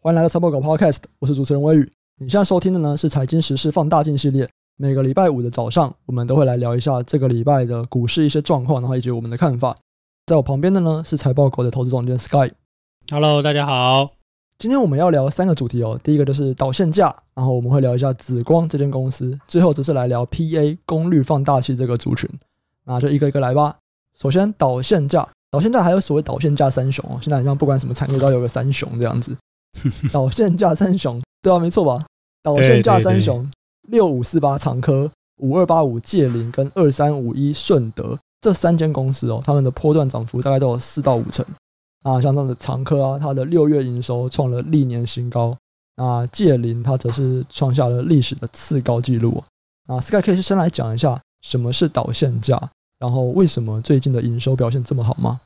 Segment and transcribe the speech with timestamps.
[0.00, 1.92] 欢迎来到财报狗 Podcast，我是主持人威宇。
[2.20, 4.48] 你现在收听的呢是财经时事放大镜系列。
[4.76, 9.76] 每个礼拜五的早上，我们都会来聊一下这个礼拜的股市一些状况，然后以及我们的看法。
[10.26, 12.52] 在我旁边的呢是财报狗的投资总监 Sky。
[13.10, 14.10] Hello，大家好。
[14.56, 15.98] 今天我们要聊三个主题哦。
[16.00, 19.36] 第一个就是导线架，然后我们会聊一下紫光这间公司。
[19.48, 22.30] 最后则是来聊 PA 功率放大器这个族群。
[22.84, 23.76] 那就一个一个来吧。
[24.16, 27.18] 首先导线架，导线架还有所谓导线架三雄哦。
[27.20, 29.36] 现在好像不管什么产业都要有个三雄这样子。
[30.12, 32.04] 导线架三雄，对啊，没错吧？
[32.42, 33.48] 导线架三雄，
[33.88, 41.44] 六五四八长科、五二八五界林跟二三五一顺德这三间公司哦，他们的波段涨幅大概都有四到五成
[42.02, 42.20] 啊。
[42.20, 45.56] 像这样的长科啊，它的六月营收创了历年新高
[45.96, 49.42] 那，界林它则是创下了历史的次高纪录
[49.86, 50.00] 啊。
[50.00, 52.58] Sky 可以先来讲一下什么是导线架，
[52.98, 55.40] 然后为什么最近的营收表现这么好吗？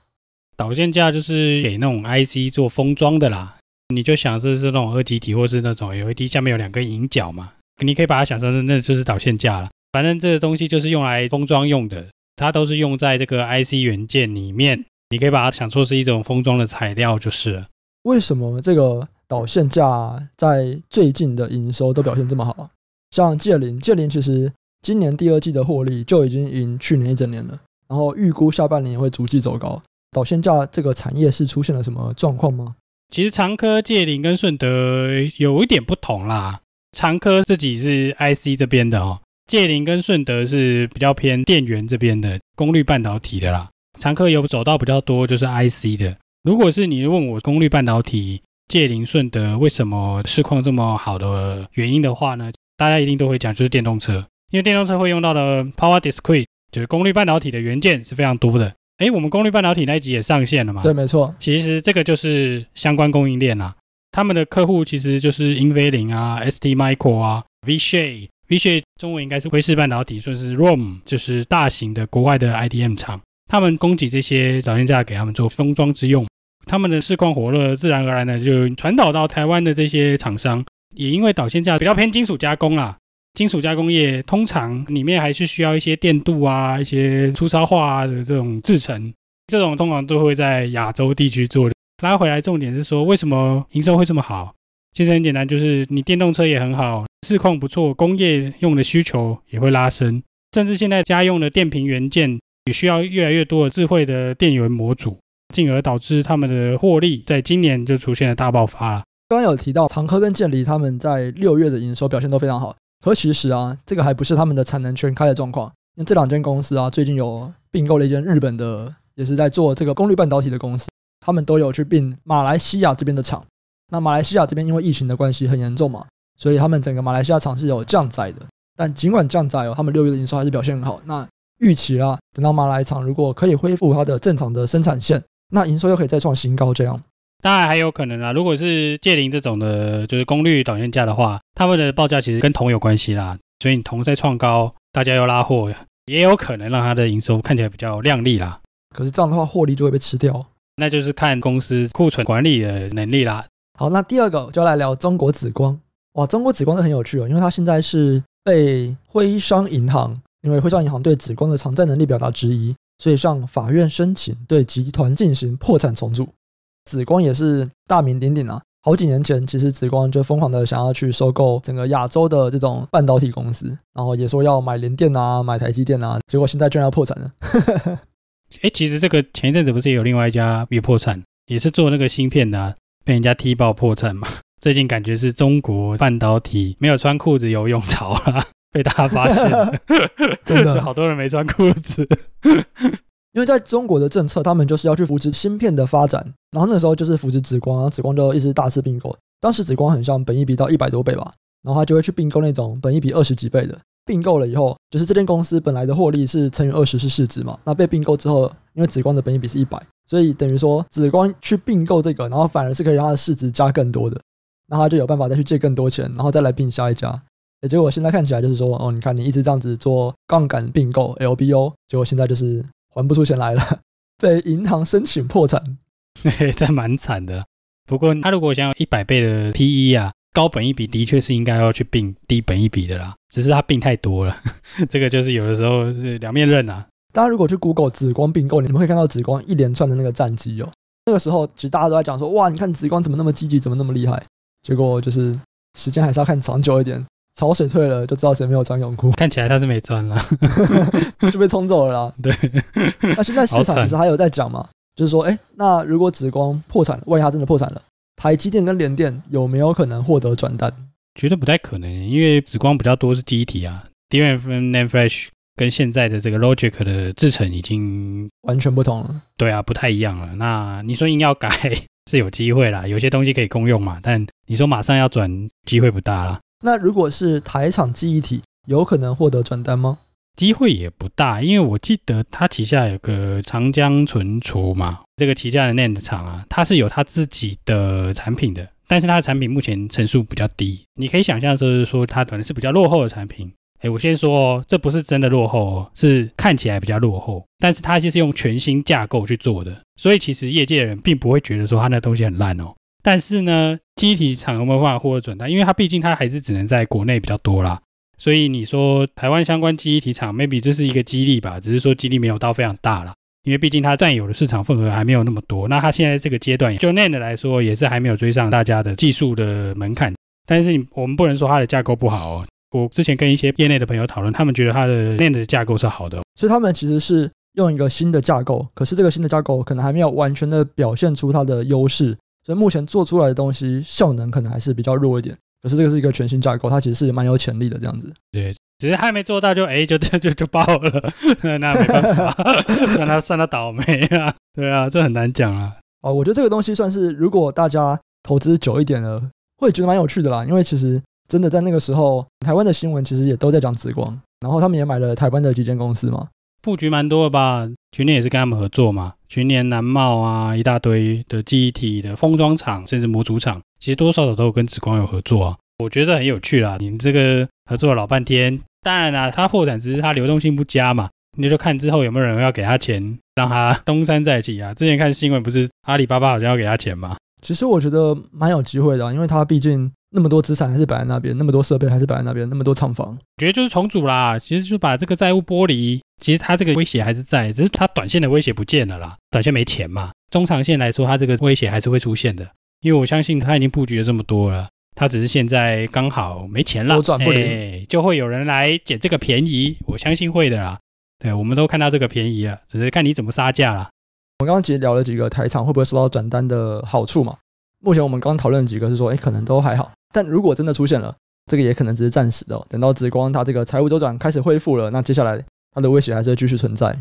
[0.56, 3.56] 导线架就是给那种 IC 做封装的啦。
[3.94, 7.52] 你就想这是那种二极体，或是那种 LED 下面有两个引脚嘛？
[7.82, 9.68] 你可以把它想成是那就是导线架了。
[9.92, 14.84] 反正这个东西就是用来封装用的，它都是用在这个 IC 元件里面。
[15.10, 17.66] 你可以把它想作是一种封装的材料，就是了。
[18.04, 22.70] 为什么这个导线架在最近的营收都表现这么好？
[23.10, 29.78] 像界霖，界霖其实今年第二季的获利就已经赢去年一整年了，然后预估下半年也会逐季走高。
[30.12, 32.74] 导线架这个产业是出现了什么状况吗？
[33.12, 36.58] 其实长科、界霖跟顺德有一点不同啦。
[36.96, 43.68] 长科自己是 IC 这边的哦，界霖跟顺德是比较偏电源这边的功率半导体的啦。
[43.98, 46.16] 长科有走到比较多就是 IC 的。
[46.42, 52.50] 如果是你问我功率半导体，界霖、顺德为什么市况这么好的原因的话呢？
[52.78, 58.74] 大家一定都会讲就是电动车，因为电动车会用到的 Power Discrete 就是功率半导体的元件是非常多的。
[59.02, 60.80] 哎，我们功率半导体那一集也上线了嘛？
[60.84, 61.34] 对，没错。
[61.40, 63.74] 其实这个就是相关供应链啊，
[64.12, 73.20] 他们的客户其实就是英飞凌啊、STMicro 啊、Vishay，Vishay 中文应该是威视半导体，算是 ROHM，就是大型的国外的 IDM 厂，
[73.50, 76.24] 他们供给这些导线架给他们做封装之用，
[76.66, 80.64] 他们的市况火热，自然而然的就传导到台湾的这些厂商，
[80.94, 82.96] 也因为导线架比较偏金属加工啦。
[83.34, 89.12] 金属加工业通常里面还是需要一些电镀啊、一些粗糙化啊的这种制成，
[89.46, 91.70] 这种通常都会在亚洲地区做。
[92.02, 94.54] 拉回来，重点是说，为什么营收会这么好？
[94.92, 100.22] 其实很简单，就是你电动车也很好，市况不错，工业用的需求也会拉升，
[100.54, 105.16] 甚至现在家用的电瓶元件也需要越来越多的智慧的电源模组，
[105.54, 109.02] 进而导致他们的获利在今年就出现了大爆发了。
[109.28, 112.76] 刚刚有提到长科跟界霖他们在六月的营收表现都非常好。
[113.02, 120.86] 可其实啊，这个还不是他们的产能全开的状况，因为这两间公司啊，最近有并购了一间日本的，也是在做这个功率半导体的公司，
[121.20, 123.44] 他们都有去并马来西亚这边的厂。
[123.90, 126.06] 那马来西亚这边因为疫情的关系很严重嘛，
[126.38, 128.40] 所以他们整个马来西亚厂是有降载的。
[128.76, 131.00] 但尽管降载哦，他们六月的营收还是表现很好。
[131.04, 131.26] 那
[131.58, 137.00] 预期啦，等到马来厂如果可以恢复它的正常的生产线，那营收又可以再创新高这样。
[137.42, 145.68] 当然还有可能啊，如果是界零这种的，就是功率导线架的话，他们的报价其实跟铜有关系啦，所以你铜在创高，大家又拉货，
[146.06, 148.60] 也有可能让它的营收看起来比较亮丽啦。
[148.94, 153.44] 可是这样的话，获利就会被吃掉，那就是看公司库存管理的能力啦。
[153.76, 155.76] 好，那第二个就要来聊中国紫光。
[156.12, 166.28] 哇，中国紫光是很有趣哦，因为它现在是被徽商银行，因为徽商银行对紫光的偿债能力表达质疑，所以向法院申请对集团进行破产重组。
[166.84, 168.60] 紫光也是大名鼎鼎啊！
[168.84, 177.30] 好几年前，其实紫光就疯狂的想要去收购整个亚洲的这种半导体公司，然后也说要买联电啊，买台积电啊，结果现在居然要破产了。
[178.62, 184.26] 哎，其实这个前一阵子不是也有另外一家也破产，也是做那个芯片的啊，被人家踢爆破产嘛？
[184.60, 189.72] 最近感觉是中国半导体没有穿裤子游泳潮啊， 被大家发现了，
[190.44, 192.08] 真的好多人没穿裤子。
[193.32, 199.16] 因为在中国的政策，他们就是要去扶持芯片的发展，然后那时候就是扶持紫光，然后紫光就一直大肆并购。
[199.40, 201.30] 当时紫光很像本一比到一百多倍吧，
[201.62, 203.78] 然后他就会去并购那种本一比二十几倍的。
[204.04, 214.20] 并购了以后，就是这间公司本来的获利是乘以二十是市值嘛，那被并购之后，因为紫光的本一比是一百，所以等于说紫光去并购这个，然后反而是可以让它的市值加更多的，
[214.66, 217.14] 那他就有办法再去借更多钱，然后再来并下一家。
[217.68, 222.64] 结果现在看起来就是说，哦，你看你一直这样子做杠杆并购 LBO，结果现在就是。
[222.92, 223.80] 还不出钱来了，
[224.18, 225.78] 被银行申请破产，
[226.22, 227.44] 嘿， 这蛮惨的。
[227.86, 233.14] 不过他如果想要一百倍的 PE 啊，高本一比的确是应该要去并低本一比的啦。
[233.28, 234.36] 只是他并太多了，
[234.88, 236.86] 这个就是有的时候是两面刃啊。
[237.12, 240.70] 大家如果去 Google 紫光并购，你们会看到紫光一连串的那个战绩哦。
[241.06, 244.22] 那个时候其实大家都在讲说，哇，你看紫光怎么那么积极，怎么那么厉害？
[244.62, 245.38] 结果就是
[245.76, 247.04] 时间还是要看长久一点，
[247.34, 249.10] 潮水退了就知道谁没有穿泳裤。
[249.16, 250.16] 看起来他是没穿了，
[251.32, 252.14] 就被冲走了啦。
[252.22, 252.34] 对，
[253.16, 257.82] 那现在市场其实还有在讲嘛，就是说，哎，那如果紫光破产，万一他真的破产了，
[258.16, 260.72] 台积电跟联电有没有可能获得转单？
[261.14, 264.38] 觉得不太可能，因为紫光比较多是记忆体啊，DRAM
[264.70, 269.22] NAND Flash 跟现在的这个 Logic 的制程已经完全不同了。
[269.36, 270.34] 对啊，不太一样了。
[270.36, 271.50] 那你说硬要改
[272.10, 275.30] 是有机会啦，有些东西可以共用嘛，但你说马上要转，
[275.66, 276.40] 机会不大啦。
[276.62, 279.98] 那如果是台厂记忆体，有可能获得转单吗？
[280.34, 288.66] 机会也不大，因为我记得它旗下有个长江存储嘛，这个旗下的 NAND 厂啊，它是有它自己的产品的。
[288.88, 293.50] 但是它的产品目前成数比较低，你可以想象就是说它可能是比较落后的产品。
[293.80, 297.44] 哎，我先说哦，这不是真的落后哦，是看起来比较落后。
[297.58, 302.74] 但是它其实用全新架构去做的，所以其实业界的人并不会觉得说它那东西很烂哦。
[303.02, 305.50] 但是呢，记忆体厂有没有办法获得转单？
[305.50, 307.80] 因为它毕竟它还是只能在国内比较多啦。
[308.16, 313.12] 所以你说台湾相关记忆体厂，maybe 这是一个激励吧，只是说激励没有到非常大啦。
[313.44, 320.14] 因为毕竟它占有的市场份额还没有那么多，那它现在这个阶段，就 NAND 来说，也是还没有追上大家的技术的门槛。
[320.46, 322.46] 但是我们不能说它的架构不好哦。
[322.70, 326.22] 我之前跟一些业内的朋友讨论，他们觉得它的 NAND 的架构是好的。
[326.36, 335.36] 所以他们其实是用一个新的架构，可是这个新的架构可能还没有完全的表现出它的优势，所以目前做出来的东西效能可能还是比较弱一点。
[335.62, 338.12] 可是这个是一个全新架构，它其实是蛮有潜力的这样子。
[338.30, 338.54] 对。
[338.78, 341.12] 只是还没做到就哎，就就就就爆了，
[341.60, 342.34] 那没办法，
[342.98, 344.34] 让他算他倒霉啊。
[344.54, 345.76] 对啊，这很难讲啊。
[346.00, 349.22] 哦，我觉得这个东西算是，如果大家投资久一点了，
[349.58, 350.44] 会觉得蛮有趣的啦。
[350.44, 356.26] 因为其实真的在那个时候，台湾的新闻其实也都在讲紫光，然后他们也买了台湾的几间公司嘛，
[356.60, 357.68] 布局蛮多的吧。
[357.92, 365.56] 群联也是跟他们合作嘛，群联、南茂啊，一大堆的记忆体的封装厂，甚至模组厂，其实多少少都有跟紫光有合作啊。
[365.78, 366.76] 我觉得很有趣啦。
[366.78, 368.58] 你们这个合作了老半天。
[368.80, 374.72] 当然啦，他破产只是他流动性不佳嘛，你就看之后有没有人要给他钱，让他东山再起啊。
[374.72, 377.16] 之前看新闻不是阿里巴巴好像要给他钱吗？
[377.42, 384.38] 其实我觉得蛮有机会的啊，因为他毕竟那么多资产还是摆在那边，那么多设备还是摆在那边，那么多厂房，我觉得就是重组啦。
[384.38, 389.16] 其实就把这个债务剥离，其实它这个威胁还是在，只是它短线的威胁不见了啦。
[389.30, 392.48] 短线没钱嘛，中长线来说，它这个威胁还是会出现的，
[392.80, 394.68] 因为我相信它已经布局了这么多了。
[394.94, 400.78] 它只是现在刚好没钱了，周转不灵，就会有人来捡这个便宜，我相信会的啦。
[401.18, 403.90] 对，我们都看到这个便宜了，只是看你怎么杀价啦。
[404.38, 407.36] 我们刚刚其实聊了几个台场会不会收到转单的好处嘛？
[407.80, 409.90] 目前我们刚刚讨论几个是说，哎，可能都还好。
[410.12, 411.14] 但如果真的出现了，
[411.50, 412.66] 这个也可能只是暂时的哦。
[412.68, 415.42] 等到紫光它这个财务周转开始恢复了，那接下来
[415.72, 416.96] 它的威胁还是会继续存在。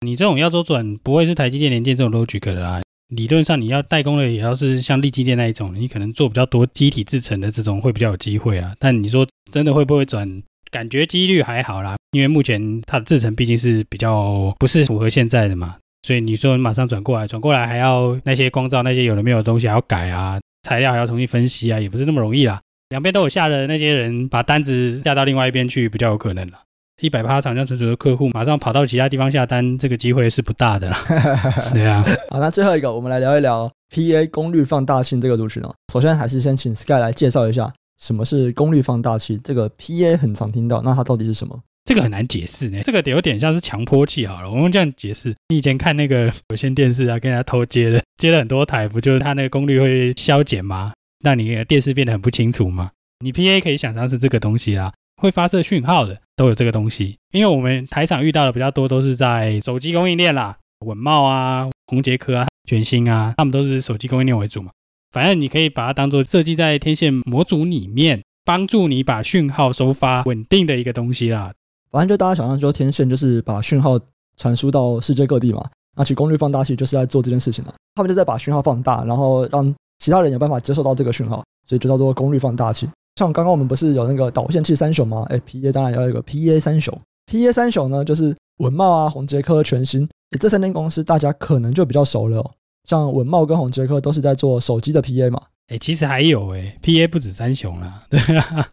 [0.00, 2.82] 你这种要周转，不会是台积电、联电这种 logic 的啦。
[3.14, 8.74] 理论上，你要代工的也要是像立积电那一种，你可能做比较多机体制程的这种会比较有机会啊。
[8.78, 10.42] 但你说真的会不会转？
[10.72, 22.60] 感觉几率还好啦，因为目前它的制程毕竟是比较不是符合现在的嘛，所以你说马上转过来，转过来还要那些光照那些有的没有的东西还要改啊，材料还要重新分析啊，也不是那么容易啦。
[22.88, 26.58] 两边都有下的那些人，把单子下到另外一边去，比较有可能了。
[27.02, 30.98] 一百趴长江存储的客户马上跑到其他地方下单，这个机会是不大的啦。
[31.74, 35.74] 对啊，好，那最后一个，我们来聊一聊 PA 功率放大器这个族群哦。
[35.92, 37.70] 首先还是先请 Sky 来介绍一下
[38.00, 39.38] 什么是功率放大器。
[39.44, 41.60] 这个 PA 很常听到，那它到底是什么？
[41.84, 42.80] 这个很难解释呢。
[42.82, 45.34] 这个有点像是强迫器好了，我们这样解释。
[45.48, 50.92] 你以前看那个有线电视啊，跟人家偷接的，接了很多台，不就是它那个功率会消减吗？
[51.22, 52.90] 那你的电视变得很不清楚吗？
[53.20, 54.92] 你 PA 可以想象是这个东西啦。
[55.16, 64.70] 会发射讯号的都有这个东西，因为我们台厂遇到的比较多都是在手机供应链啦，稳懋啊、宏捷科啊、全新啊，他们都是手机供应链为主嘛。
[65.10, 71.52] 反正你可以把它当做设计在天线模组里面，帮助你把讯号收发稳定的一个东西啦。
[71.90, 73.98] 反正就大家想象说，天线就是把讯号
[74.36, 75.64] 传输到世界各地嘛，
[75.96, 77.72] 那其功率放大器就是在做这件事情嘛。
[77.94, 82.86] 他们就在把讯号放大，然后让其他人有办法接收到这个讯号，所以就叫做功率放大器。
[83.16, 85.26] 像刚刚我们不是有那个导线器三雄吗？
[85.30, 86.96] 哎，PA 当然要有一个 PA 三雄。
[87.30, 90.08] PA 三雄呢，就是稳懋啊、宏杰科、全新。
[90.38, 92.50] 这三间公司大家可能就比较熟了哦。
[92.88, 95.40] 像稳懋跟宏杰科都是在做手机的 PA 嘛。
[95.68, 98.02] 哎，其实还有哎，PA 不止三雄啦。
[98.10, 98.68] 对啊，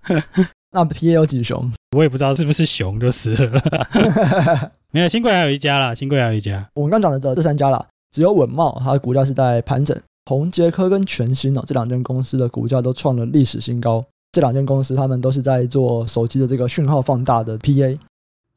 [0.71, 1.71] 那 PA 有几雄？
[1.95, 3.61] 我也不知道是不是雄就是了。
[4.91, 6.67] 没有，新贵还有一家啦，新贵还有一家。
[6.75, 14.03] 我们刚讲的这这三家啦，只有稳懋它的股价是在盘整，宏杰科跟全新哦，这两间公司的股价都创了历史新高。
[14.33, 17.95] 这两间公司，他们都是在做手机的这个讯号放大的 PA。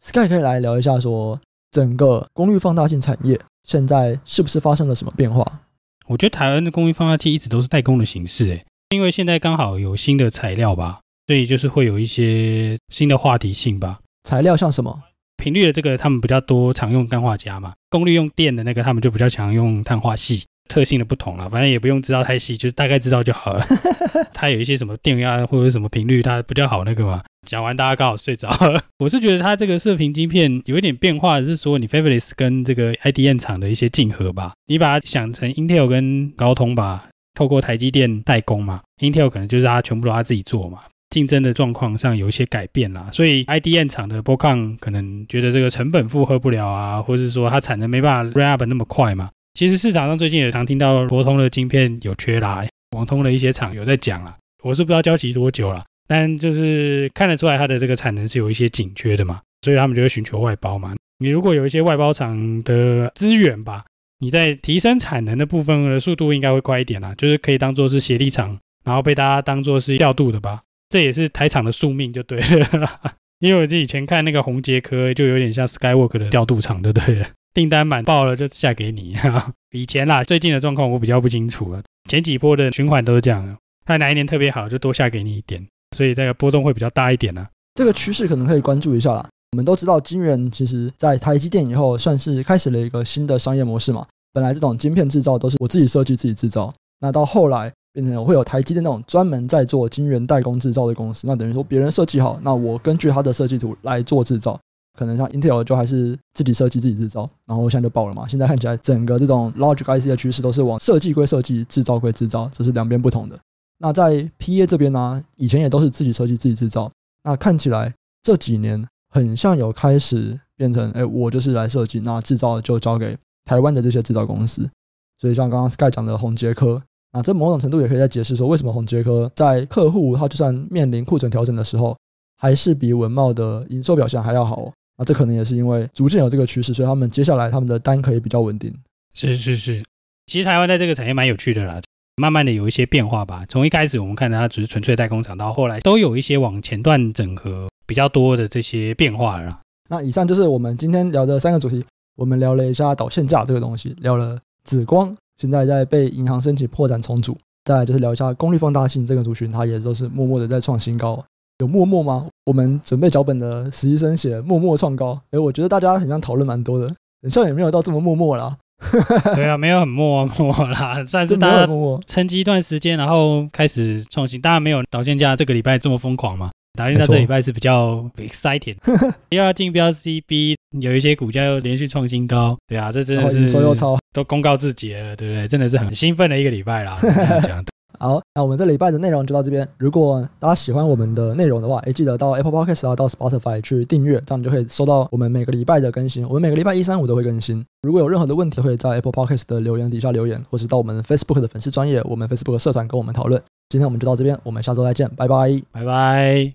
[0.00, 1.38] Sky 可以来聊一下，说
[1.71, 5.61] 整个功率放大器产业现在是不是发生了什么变化？
[6.06, 14.00] 我觉得台湾的功率放大器一直都是代工的形式，诶，因为现在刚好有新的材料吧，所以就是会有一些新的话题性吧。
[14.25, 15.02] 材料像什么？
[15.37, 20.42] 频率的这个他们比较多常用氮化镓嘛，功率用电的那个他们就比较常用碳化矽。
[20.68, 23.64] 特性的不同了，反正也不用知道太细，就是大概知道就好了。
[24.35, 27.23] 它有一些什么电压或者什么频率，它比较好那个嘛。
[27.46, 28.82] 讲完大家刚好睡着了。
[28.99, 34.52] 我是觉得它这个射频晶片有一点变化，是说你 Fabless 跟这个 IDM 厂的一些竞合吧。
[34.66, 40.80] 你把它想成 Intel 跟高通吧，透过台积电代工嘛，Intel 可能就是它全部都它自己做嘛。
[41.11, 49.30] 竞争的状况上有一些改变啦，所以 IDM 厂的 Broadcom 可能觉得这个成本负荷不了啊，或者是说它产能没办法 ramp 那么快嘛。
[49.56, 52.62] 其实市场上最近也常听到博通的晶片有缺啦，
[52.94, 54.36] 网通的一些厂有在讲啦。
[54.62, 60.94] 我是不知道交期多久了，但就是看得出来它的这个产能是有一些紧缺的嘛，所以他们就会寻求外包嘛。
[61.20, 63.82] 你如果有一些外包厂的资源吧，
[64.18, 70.60] 你在提升产能的部分的速度应该会快一点啦，就是可以当做是协力厂，然后被大家当做是调度的吧。
[70.90, 73.00] 这也是台厂的宿命就对了，
[73.40, 77.25] 因为我自己以前看那个宏捷科就有点像 Skywork 的调度厂，对不对？
[77.56, 79.16] 订单满爆了就下给你。
[79.72, 81.82] 以前啦，最近的状况我比较不清楚了。
[82.06, 87.46] 前几波的循环都是这样，看哪一年特别好就多下给你一点，所以这个波动会比较大一点呢。
[87.75, 89.26] 这个趋势可能可以关注一下啦。
[89.52, 94.04] 我们都知道，晶圆其实在台积电以后算是开始了一个新的商业模式嘛。
[94.34, 96.70] 本来这种晶片制造都是我自己设计自己制造，
[97.00, 104.60] 那到后来变成会有台积电那种专门在做晶圆代工制造的公司，那等于说别人设计好，那我根据他的设计图来做制造。
[104.97, 108.26] 可能像 Intel 就还是自己设计自己制造，然后现在就爆了嘛。
[108.26, 113.38] 现在看起来整个这种 Logic IC 的趋势都是往设计归设计，制造归制造，这是两边不同的。
[113.79, 116.91] 那在 PA 这边呢，以前也都是自己设计自己制造，
[117.25, 124.69] 那看起来这几年很像有开始变成，哎，我就是来设计，那制造就交给台湾的这些制造公司。
[125.19, 131.97] 所以像刚刚 Sky 讲的宏捷科，啊这某种程度也可以再解释说，为什么宏捷科在客户他就算面临库存调整的时候，
[132.38, 134.73] 还是比文茂的营收表现还要好。
[134.97, 138.73] 啊，这可能也是因为逐渐有这个趋势，所以他们接下来他们的单可以比较稳定。
[139.15, 139.83] 是是是，
[140.26, 141.81] 其实台湾在这个产业蛮有趣的啦，
[142.17, 143.45] 慢慢的有一些变化吧。
[143.49, 149.61] 从一开始我们看到它只是纯粹代工厂，到后来都有一些往前段整合比较多的这些变化了。
[149.88, 151.85] 那以上就是我们今天聊的三个主题，
[152.17, 161.23] 我们聊了一下导线架这个东西，聊了紫光现在在被银行申请破产重组，再来就是聊一下功率放大器这个族群，它也都是默默的在创新高。
[161.58, 162.26] 有默默吗？
[162.44, 165.18] 我们准备脚本的实习生写默默创高。
[165.30, 166.86] 哎，我觉得大家好像讨论蛮多的，
[167.22, 168.54] 好像也没有到这么默默啦。
[169.34, 171.66] 对啊，没有很默默啦， 算是大家
[172.06, 174.38] 沉寂一段时间，然后开始创新。
[174.38, 176.50] 当然没有导线架这个礼拜这么疯狂嘛。
[176.78, 178.76] 导线架这礼拜是比较 excited，
[179.30, 182.54] 又要竞标 CB，有一些股价又连续创新高。
[182.66, 183.50] 对啊，这真的是
[184.12, 185.48] 都公告自己了，对不对？
[185.48, 186.98] 真的是很兴奋的一个礼拜啦。
[187.00, 187.64] 这样讲。
[187.99, 189.67] 好，那我们这礼拜的内容就到这边。
[189.79, 196.26] 如果大家喜欢我们的内容的话，也，记得到 Apple Podcast 啊，到 Spotify 去订阅，这样你就可以收到我们每个礼拜的更新。
[196.26, 197.65] 我们每个礼拜一、三、五都会更新。
[197.83, 203.43] 如果有任何的问题，可以在 Apple Podcast 的留言底下留言，或是到我们 Facebook 的粉丝专业，我们 Facebook 社团跟我们讨论。
[203.69, 206.53] 今天我们就到这边，我们下周再见，拜拜，拜拜。